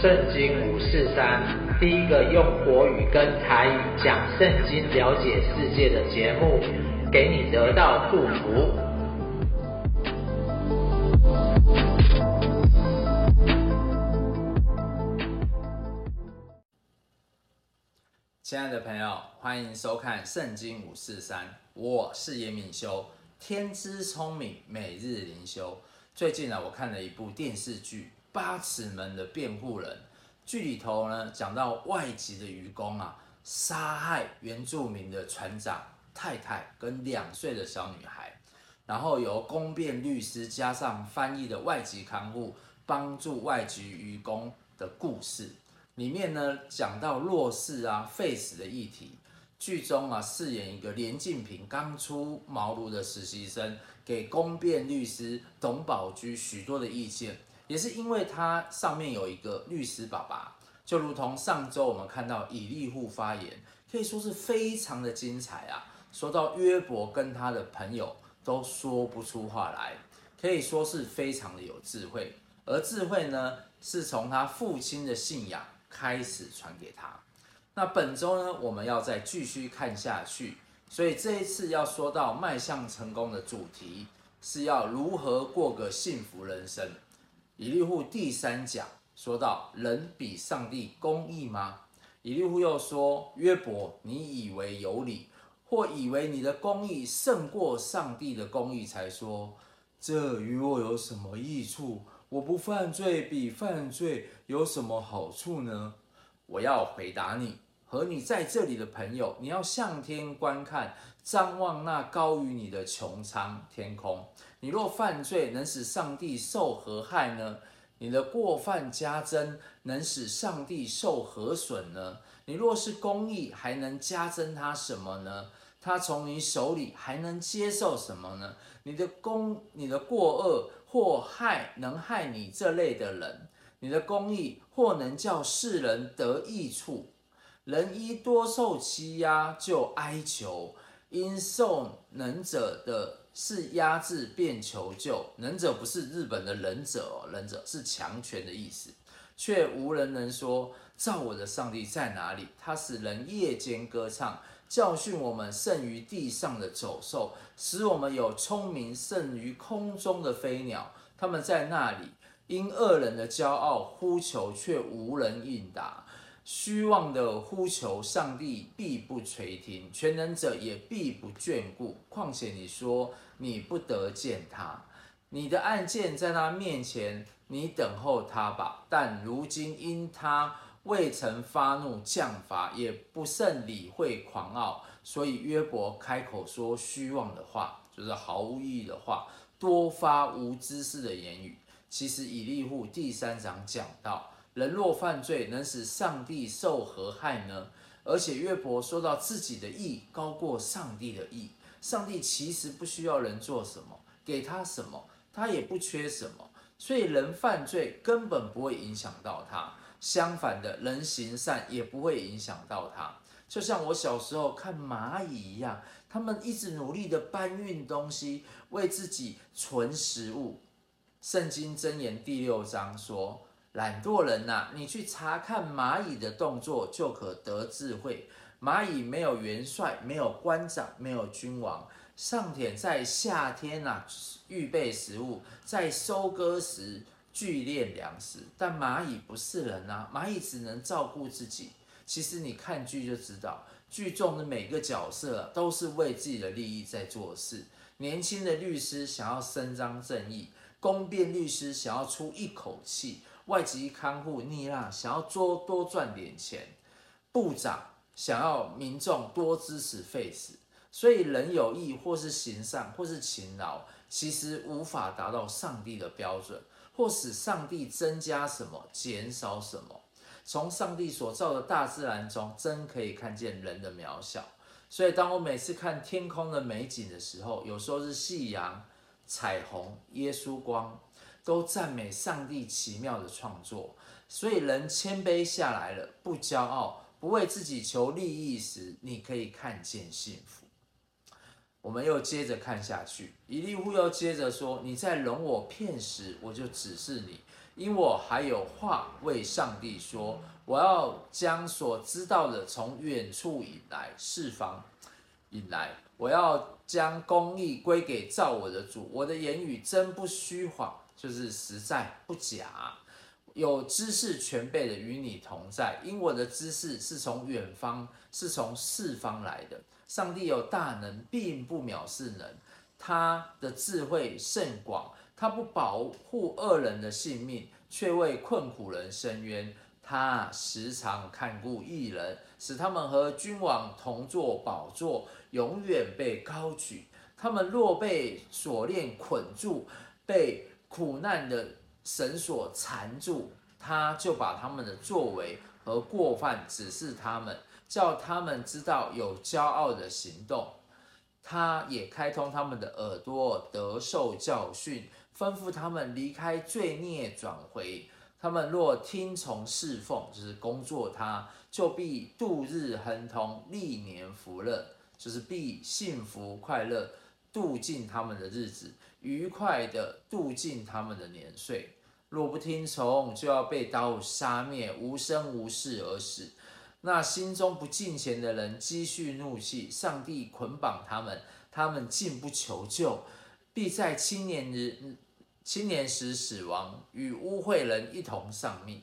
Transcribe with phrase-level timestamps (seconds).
[0.00, 1.42] 圣经五四三，
[1.80, 6.60] 第一个用国语跟台语讲圣经、了解世界的节目，
[7.10, 8.70] 给你得到祝福。
[18.40, 23.06] 亲爱的朋友，欢迎收看圣经五四三，我是严敏修，
[23.40, 25.80] 天资聪明，每日灵修。
[26.14, 28.12] 最近呢，我看了一部电视剧。
[28.38, 29.98] 八尺门的辩护人，
[30.46, 35.82] 剧里头呢讲到外籍的渔工啊，杀害原住民的船长
[36.14, 38.32] 太太跟两岁的小女孩，
[38.86, 42.54] 然后由公辩律师加上翻译的外籍看护
[42.86, 45.50] 帮助外籍渔工的故事。
[45.96, 49.18] 里面呢讲到弱势啊、废死的议题。
[49.58, 57.36] 剧中啊饰演一个连晋平刚出茅庐的实习生，给公辩律师董宝驹许多的意见。
[57.68, 65.86] 也是因为他上面有一个律师爸爸，就如同上周我们看到以利户发言，可以说是非常的精彩啊。
[66.10, 69.92] 说到约伯跟他的朋友都说不出话来，
[70.40, 72.34] 可以说是非常的有智慧。
[72.64, 77.20] 而智慧呢，是从他父亲的信仰开始传给他。
[77.74, 80.56] 那本周呢，我们要再继续看下去，
[80.88, 84.06] 所以这一次要说到迈向成功的主题，
[84.40, 86.90] 是要如何过个幸福人生。
[87.58, 91.80] 以利户第三讲说到：人比上帝公义吗？
[92.22, 95.26] 以利户又说：约伯，你以为有理，
[95.64, 99.56] 或以为你的公义胜过上帝的公义，才说
[99.98, 102.04] 这与我有什么益处？
[102.28, 105.94] 我不犯罪，比犯罪有什么好处呢？
[106.46, 114.24] 我要回答你和你在这里的朋友，你要向天观看，张望那高于你的穹苍天空。
[114.60, 117.58] 你若犯罪，能使上帝受何害呢？
[117.98, 122.18] 你的过犯加增，能使上帝受何损呢？
[122.46, 125.50] 你若是公义，还能加增他什么呢？
[125.80, 128.56] 他从你手里还能接受什么呢？
[128.82, 133.48] 你的公，你的过恶或害能害你这类的人，
[133.78, 137.12] 你的公义或能叫世人得益处。
[137.64, 140.74] 人因多受欺压，就哀求，
[141.10, 143.27] 因受能者的。
[143.40, 148.90] 是压制便求救，能者不是日本的忍者，忍者是强权的意思，
[149.36, 152.48] 却无人能说造我的上帝在哪里？
[152.58, 160.92] 他使人夜间歌唱，教训我们胜于地上的走兽，使我们有聪明胜于空中的飞鸟。
[161.16, 162.08] 他们在那里
[162.48, 166.04] 因恶人的骄傲呼求，却无人应答。
[166.50, 171.98] 虚妄的呼求，上帝必不垂听；全能者也必不眷顾。
[172.08, 174.82] 况且你说你不得见他，
[175.28, 178.86] 你的案件在他面前，你等候他吧。
[178.88, 189.26] 但如今因他未曾发怒降罚，也不甚理会狂傲，所以约伯开口说虚妄的话，就是毫无意义的话，
[189.58, 191.58] 多发无知识的言语。
[191.90, 194.30] 其实以利户第三章讲到。
[194.58, 197.68] 人若犯罪，能使上帝受何害呢？
[198.02, 209.74] 而且约伯说到自己的义高过上帝的义，上帝其实不需要人做什么，给他什么，他也不缺什么，所以人犯罪根本不会影响到他。
[210.00, 213.16] 相反的，人行善也不会影响到他。
[213.48, 220.64] 就像我小时候看蚂蚁一样，他们一直努力的搬运东西，为自己存食物。
[221.20, 223.44] 圣经箴言第六章说。
[223.78, 228.28] 懒惰人呐、啊，你去查看蚂蚁的动作，就可得智慧。
[228.60, 231.86] 蚂蚁没有元帅，没有官长，没有君王。
[232.16, 234.06] 上天在夏天呐、啊，
[234.48, 238.40] 预备食物，在收割时聚敛粮食。
[238.56, 241.70] 但蚂蚁不是人啊，蚂蚁只能照顾自己。
[242.04, 247.64] 其实你看剧就知道，剧中的每个角色都是为自己的利益在做事。
[247.98, 250.48] 年轻的律师想要伸张正义，
[250.80, 253.20] 公辩律师想要出一口气。
[253.48, 256.60] 外籍看护腻辣，想要多多赚点钱；
[257.32, 257.82] 部长
[258.14, 260.56] 想要民众多支持 Face，，
[260.92, 263.80] 所以人有意或是行善或是勤劳，
[264.10, 266.62] 其实无法达到上帝的标准，
[266.94, 269.98] 或使上帝增加什么，减少什么。
[270.44, 274.44] 从上帝所造的大自然中，真可以看见人的渺小。
[274.90, 278.84] 所以，当我每次看天空的美景的时候，有时候是夕阳、
[279.26, 281.00] 彩虹、耶稣光。
[281.48, 283.96] 都赞美上帝奇妙的创作，
[284.28, 290.66] 所以人谦卑下来了，不骄傲，不为自己求利益时，你可以看见幸福。
[291.80, 297.36] 我们又接着看下去，以利户又接着说：“你在容我片时，我就指示你；
[297.76, 304.84] 因我还有话为上帝说，我要将所知道的从远处引来，释放
[305.48, 312.94] 引来，我要将公义归给造我的主，我的言语真不虚谎，就是实在不假。
[313.54, 319.80] 有知识全备的与你同在，因我的知识是从远方，是从四方来的。
[320.06, 322.56] 上帝有大能，并不藐视人，
[322.96, 329.74] 他的智慧甚广，他不保护恶人的性命，却为困苦人伸冤。
[330.00, 337.08] 他时常看顾义人，使他们和君王同坐宝座，永远被高举。
[337.36, 339.86] 他们若被锁链捆住，
[340.24, 341.66] 被苦难的
[342.02, 347.56] 绳索缠住，他就把他们的作为和过犯指示他们，
[347.86, 350.74] 叫他们知道有骄傲的行动。
[351.42, 358.08] 他也开通他们的耳朵，得受教训，吩咐他们离开罪孽，转回。
[358.40, 364.84] 他们若听从侍奉，就是工作他，就必度日亨通，历年福乐，
[365.16, 367.10] 就是必幸福快乐，
[367.52, 368.92] 度尽他们的日子。
[369.20, 371.96] 愉快地度尽他们的年岁，
[372.28, 376.52] 若不听从，就要被刀杀灭，无生无世而死。
[377.00, 383.24] 那心中不敬虔的人积蓄怒气，上帝捆绑他们，他们竟不求救，
[383.72, 385.16] 必在青年日
[385.62, 389.02] 青年时死亡，与污秽人一同丧命。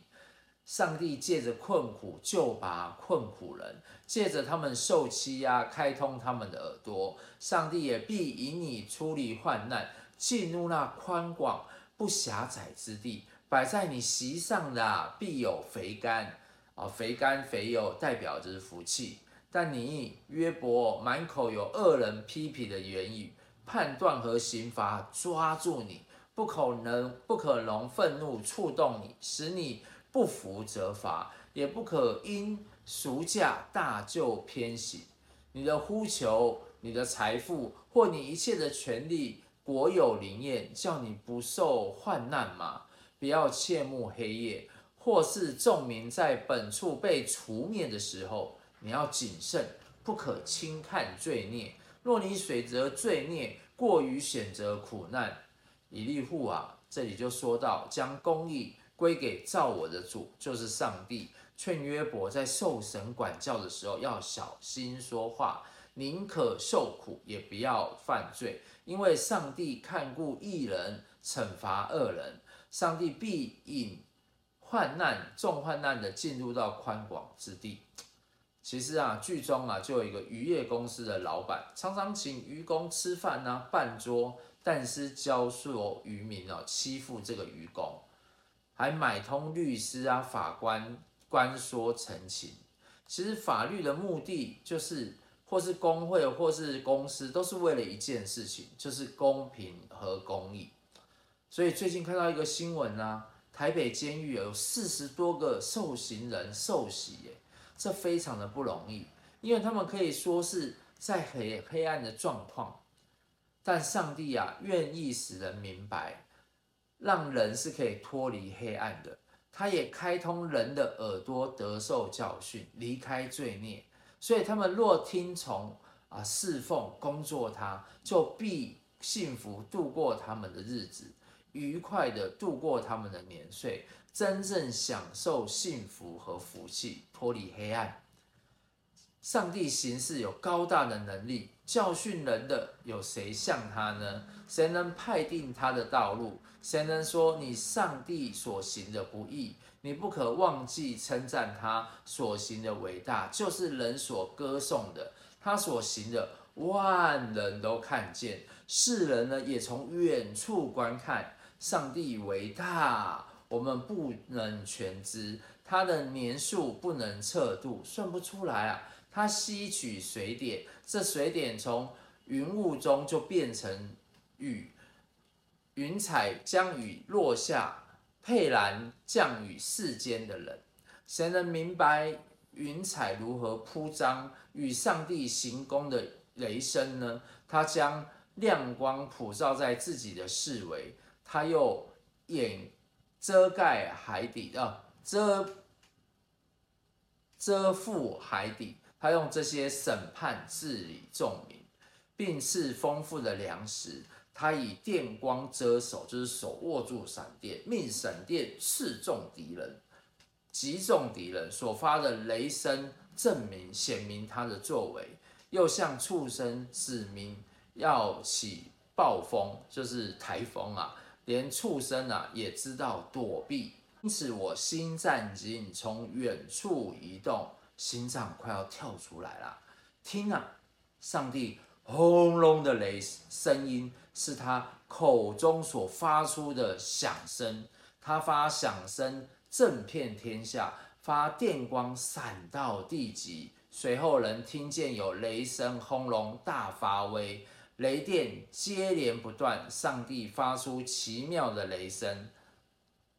[0.65, 7.17] 上帝借着困苦救拔困苦人，借着他们受欺压开通他们的耳朵。
[7.39, 9.87] 上帝也必引你出离患难。
[10.17, 11.65] 进入那宽广
[11.97, 16.37] 不狭窄之地，摆在你席上的、必有肥甘
[16.75, 19.19] 啊，肥甘肥油代表着福气。
[19.51, 23.31] 但你约伯满口有恶人批评的言语，
[23.65, 26.01] 判断和刑罚抓住你，
[26.33, 35.03] 不可能不可能愤怒触动你，使你不服责罚，也不可因赎价大就偏行。
[35.53, 39.41] 你的呼求，你的财富或你一切的权利。
[39.65, 42.83] 国有灵验，叫你不受患难嘛？
[43.17, 49.67] 不要切慕黑夜，或是众民在本处被除灭的时候，你要谨慎，
[50.03, 51.73] 不可轻看罪孽。
[52.03, 55.35] 若你选择罪孽过于选择苦难，
[55.89, 61.31] 以利户啊，这里就说到将公义归给造我的主，就是上帝。
[61.57, 65.63] 劝约伯在受神管教的时候要小心说话，
[65.95, 68.61] 宁可受苦，也不要犯罪。
[68.85, 72.39] 因为上帝看顾义人，惩罚恶人。
[72.69, 74.03] 上帝必引
[74.59, 77.81] 患难、重患难的进入到宽广之地。
[78.61, 88.01] 其实啊，剧中啊就有一个渔业公司的老板，常常请渔工吃饭啊，办桌，但是教唆渔民哦，欺负这个渔工，
[88.73, 90.97] 还买通律师啊、法官，
[91.27, 92.53] 关说陈情。
[93.07, 95.17] 其实法律的目的就是。
[95.45, 100.71] 或是工会，或是公司，都是为了一件事情，就是公平和公义。
[101.49, 107.31] 所以最近看到一个新闻啊，台北监狱有四十多个受刑人受洗，耶，
[107.77, 109.05] 这非常的不容易，
[109.39, 112.81] 因为他们可以说是在黑黑暗的状况，
[113.63, 116.25] 但上帝啊，愿意使人明白，
[116.97, 119.17] 让人是可以脱离黑暗的，
[119.51, 123.85] 他也开通人的耳朵，得受教训，离开罪孽。
[124.25, 125.77] 所以他们若听从
[126.09, 131.13] 啊侍奉工作他，就必幸福度过他们的日子，
[131.51, 138.01] 愉快地度过他们的年岁，真正享受幸福和福气，脱离黑暗。
[139.21, 144.25] 上帝行事有高大的能力，教训人的有谁像他呢？
[144.47, 146.41] 谁能派定他的道路？
[146.63, 149.57] 谁能说你上帝所行的不义？
[149.85, 155.11] 你不可忘记称赞他所行的伟大，就是人所歌颂的。
[155.39, 161.37] 他所行的，万人都看见，世人呢也从远处观看。
[161.59, 168.81] 上帝伟大，我们不能全知，他的年数不能测度，算不出来啊。
[169.11, 173.95] 他吸取水点，这水点从云雾中就变成
[174.37, 174.71] 雨，
[175.75, 177.83] 云彩将雨落下。
[178.25, 180.59] 佩兰降雨世间的人，
[181.05, 182.17] 谁能明白
[182.53, 186.03] 云彩如何铺张与上帝行宫的
[186.33, 187.21] 雷声呢？
[187.47, 188.03] 他将
[188.33, 191.87] 亮光普照在自己的四围，他又
[192.25, 192.67] 掩
[193.19, 195.47] 遮盖海底啊，遮
[197.37, 198.77] 遮覆海底。
[198.99, 201.63] 他用这些审判治理众民，
[202.15, 204.03] 并赐丰富的粮食。
[204.37, 209.79] 他以电光遮手，就是手握住闪电，命闪电刺中敌人，
[210.51, 215.07] 击中敌人所发的雷声，证明显明他的作为，
[215.51, 217.41] 又向畜生指明
[217.75, 229.57] 要起暴风，就是台风啊，连畜生啊也知道躲避，因此我心战惊，从远处移动，心脏快要跳出来了。
[230.03, 230.57] 听啊，
[230.99, 233.93] 上帝轰隆的雷声音。
[234.15, 237.67] 是他口中所发出的响声，
[238.01, 247.45] 他发响声震遍天下，发电光闪到地极，随后人听见有雷声轰隆，大发威，
[247.75, 252.29] 雷电接连不断，上帝发出奇妙的雷声，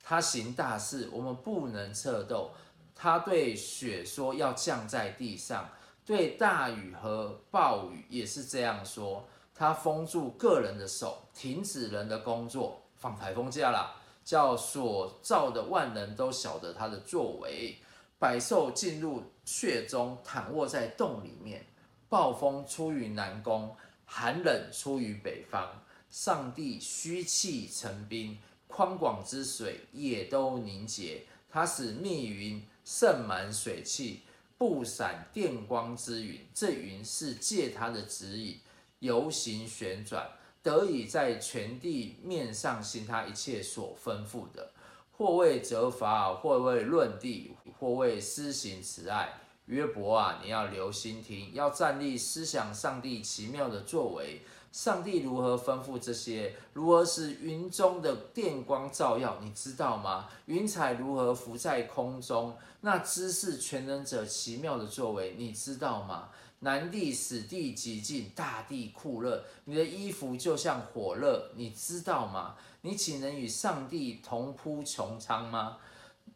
[0.02, 2.50] 他行大事，我们不能测度。
[2.94, 5.68] 他对雪说要降在地上，
[6.06, 9.28] 对大雨和暴雨也是这样说。
[9.58, 17.78] 他封住个人的手，停止人的工作，放台风假了，叫所造的万人都晓得他的作为。
[18.18, 21.64] 百兽进入穴中，躺卧在洞里面。
[22.10, 25.82] 暴风出于南宫，寒冷出于北方。
[26.10, 31.24] 上帝嘘气成冰，宽广之水也都凝结。
[31.50, 34.22] 他使密云盛满水汽，
[34.58, 36.46] 布闪电光之云。
[36.54, 38.60] 这云是借他的指引。
[39.06, 40.28] 游行旋转，
[40.62, 44.70] 得以在全地面上行他一切所吩咐的，
[45.16, 49.32] 或为责罚，或为论地，或为施行慈爱。
[49.66, 54.42] 约伯啊，你要留心听，要站立思想上帝奇妙的作为。
[54.76, 56.54] 上帝如何吩咐这些？
[56.74, 59.38] 如何使云中的电光照耀？
[59.40, 60.28] 你知道吗？
[60.44, 62.54] 云彩如何浮在空中？
[62.82, 66.28] 那知识全能者奇妙的作为，你知道吗？
[66.58, 69.42] 南地死地极静，大地酷热。
[69.64, 72.56] 你的衣服就像火热，你知道吗？
[72.82, 75.78] 你岂能与上帝同铺穹苍吗？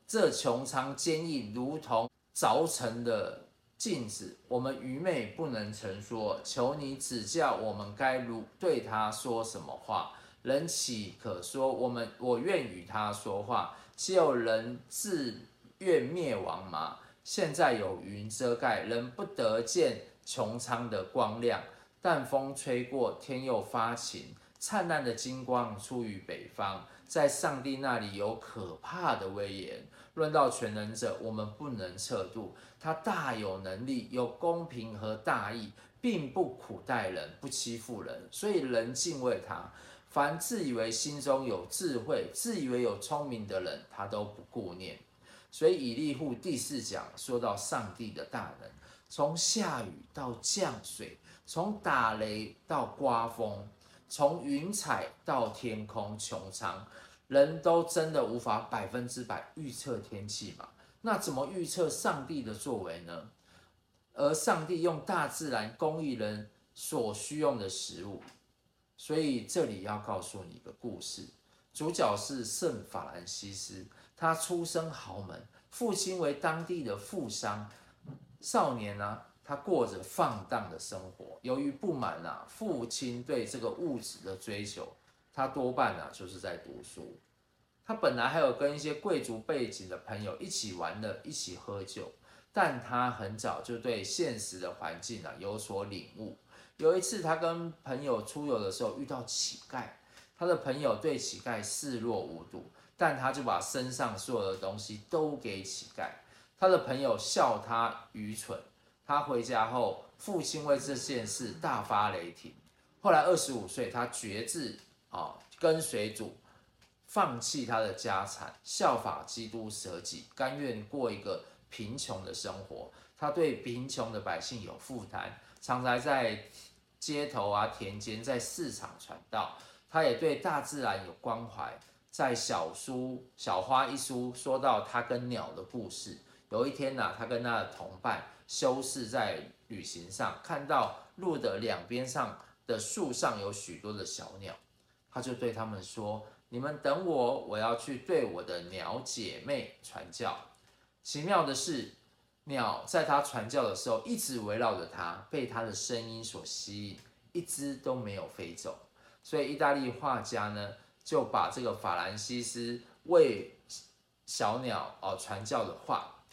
[0.06, 3.42] 这穹苍坚硬，如同凿成的
[3.80, 4.36] 镜子。
[4.46, 10.12] 我们愚昧不能成说，求你指教我们该如对他说什么话。
[10.42, 13.74] 人岂可说我们我愿与他说话？
[13.96, 15.40] 岂有人自
[15.78, 16.98] 愿灭亡吗？
[17.24, 20.02] 现在有云遮盖，人不得见。
[20.26, 21.60] 穹苍的光亮，
[22.00, 26.86] 但风吹过，天又发晴，灿烂的金光出于北方。
[27.08, 29.84] 在上帝那里有可怕的威严。
[30.14, 32.54] 论到全能者，我们不能测度。
[32.78, 39.72] 他大有能力，有公平和大义，并不苦待人，不欺负人，所以人敬畏他。
[40.08, 44.98] 凡自以为心中有智慧、自以为有聪明的人，他都不顾念。
[45.52, 48.68] 所以以利户第四讲说到上帝的大能。
[49.08, 53.68] 从下雨到降水，从打雷到刮风，
[54.08, 56.86] 从云彩到天空穹苍，
[57.30, 60.68] 人都真的无法百分之百预测天气嘛？
[61.02, 63.30] 那怎么预测上帝的作为呢？
[64.14, 68.20] 而上帝用大自然供应人所需用的食物，
[68.96, 71.24] 所以这里要告诉你一个故事，
[71.72, 77.70] 主角是圣法兰西斯，他出身豪门，父亲为当地的富商。
[78.40, 81.38] 少年呢、他过着放荡的生活。
[81.42, 84.92] 由于不满啊，父亲对这个物质的追求，
[85.32, 87.20] 他多半啊就是在读书。
[87.84, 92.12] 他本来还有跟一些贵族背景的朋友一起玩乐，一起喝酒。
[92.52, 96.36] 但他很早就对现实的环境啊有所领悟。
[96.78, 99.84] 有一次，他跟朋友出游的时候遇到乞丐，
[100.36, 106.08] 他的朋友对乞丐视若无睹，但他就把身上所有的东西都给乞丐。
[106.58, 108.58] 他的朋友笑他愚蠢。
[109.06, 112.54] 他回家后，父亲为这件事大发雷霆。
[113.00, 114.78] 后来二十五岁，他决志
[115.10, 116.36] 啊，跟随主，
[117.06, 122.90] 放弃他的家产，效法基督舍己，甘愿过一个贫穷的生活。
[123.18, 126.44] 他对贫穷的百姓有负担，常常在
[126.98, 129.58] 街头啊、田间、在市场传道。
[129.90, 131.78] 他也对大自然有关怀。
[132.10, 136.18] 在小书小花一书说到他跟鸟的故事。
[136.50, 144.54] 有一天呐、他跟他的同伴修士在旅行上，看到路的两边上的树上有许多的小鸟，
[145.10, 150.36] 他就对他们说：“你们等我，我要去对我的鸟姐妹传教。”
[151.02, 151.94] 奇妙的是，
[152.44, 156.98] 鸟在他传教的时候一直围绕着他，被他的声音所吸引，
[157.32, 158.78] 一只都没有飞走。
[159.22, 163.58] 所以，意大利画家呢就把这个法兰西斯为
[164.26, 166.24] 小鸟哦传教的画。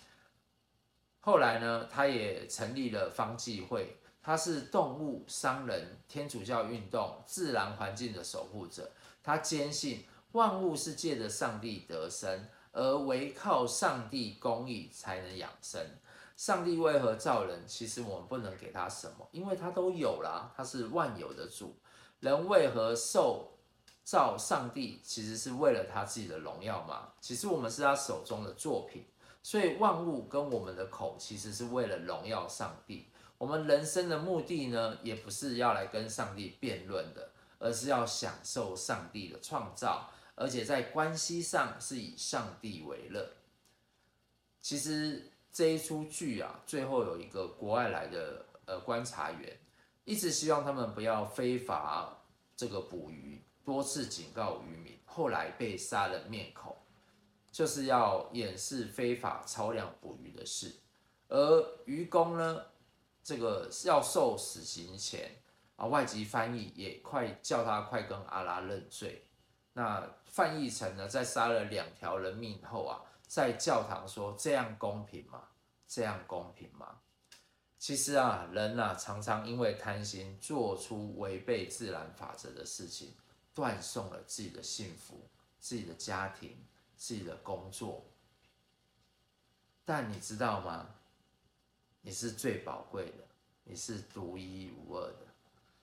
[1.19, 8.91] 后来呢，他也成立了方济会，他是动物、商人、天主教运动、自然环境的守护者。
[9.23, 10.03] 他坚信
[10.33, 15.81] 万物是借着上帝得生，而唯靠上帝公义才能养生。
[16.35, 17.65] 上帝为何造人？
[17.65, 21.73] 其实我们不能给他什么，因为他都有啦，他是万有的主。
[22.19, 23.53] 人为何受
[24.03, 24.99] 造上帝？
[25.05, 27.13] 其实是为了他自己的荣耀嘛。
[27.21, 29.05] 其实我们是他手中的作品，
[29.41, 33.07] 所以万物跟我们的口，其实是为了荣耀上帝。
[33.37, 43.29] 我们人生的目的呢，也不是要来跟上帝辩论的，而是要享受上帝的创造，而且在关系上是以上帝为乐。
[44.59, 49.55] 其实这一出剧啊，最后有一个国外来的呃观察员，
[50.03, 52.17] 一直希望他们不要非法
[52.55, 56.75] 这个捕鱼，多次警告渔民，后来被杀人灭口，
[57.51, 60.73] 就是要掩饰非法超量捕鱼的事，
[61.27, 62.63] 而渔工呢？
[63.27, 65.29] 这个要受死刑前
[65.75, 69.21] 啊，外籍翻译也快叫他快跟阿拉认罪。
[69.73, 75.43] 那范译成呢，在杀了两条人命后啊，在教堂说，这样公平吗？
[75.89, 77.01] 这样公平吗？
[77.77, 83.13] 其实啊，人啊，常常因为贪心，做出违背自然法则的事情，
[83.53, 85.27] 断送了自己的幸福、
[85.59, 86.65] 自己的家庭、
[86.95, 88.05] 自己的工作。
[89.83, 90.87] 但你知道吗？
[92.07, 93.27] 你是最宝贵的，
[93.65, 95.27] 你是独一无二的，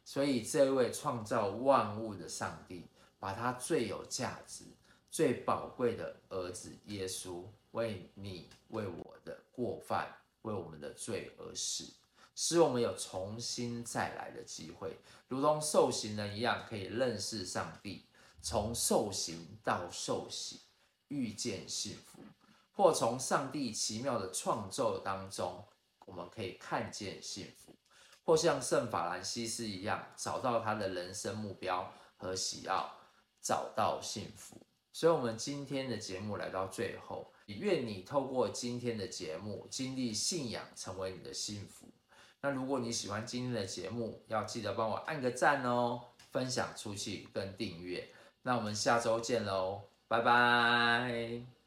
[0.06, 2.86] 所以这位创造万物的上帝，
[3.18, 4.64] 把他最有价值、
[5.10, 11.92] 最宝贵的儿子耶稣，为你、为我的过犯、为我们的罪而死，
[12.34, 14.96] 使我们有重新再来的机会，
[15.28, 18.06] 如同受刑人一样，可以认识上帝，
[18.40, 20.62] 从受刑到受洗，
[21.08, 22.20] 遇见幸福，
[22.72, 25.62] 或从上帝奇妙的创造当中。
[26.06, 27.74] 我们可以看见幸福，
[28.24, 32.98] 或像圣法兰西斯一样，找到他的人生目标和喜好，
[33.40, 34.60] 找到幸福。
[34.92, 41.88] 所以，我们今天的节目来到最后，也愿你透过今天的节目，经历信仰，成为你的幸福。
[42.40, 48.08] 那如果你喜欢今天的节目，要记得帮我按个赞哦，分享出去跟订阅。
[48.42, 51.63] 那我们下周见喽，拜拜。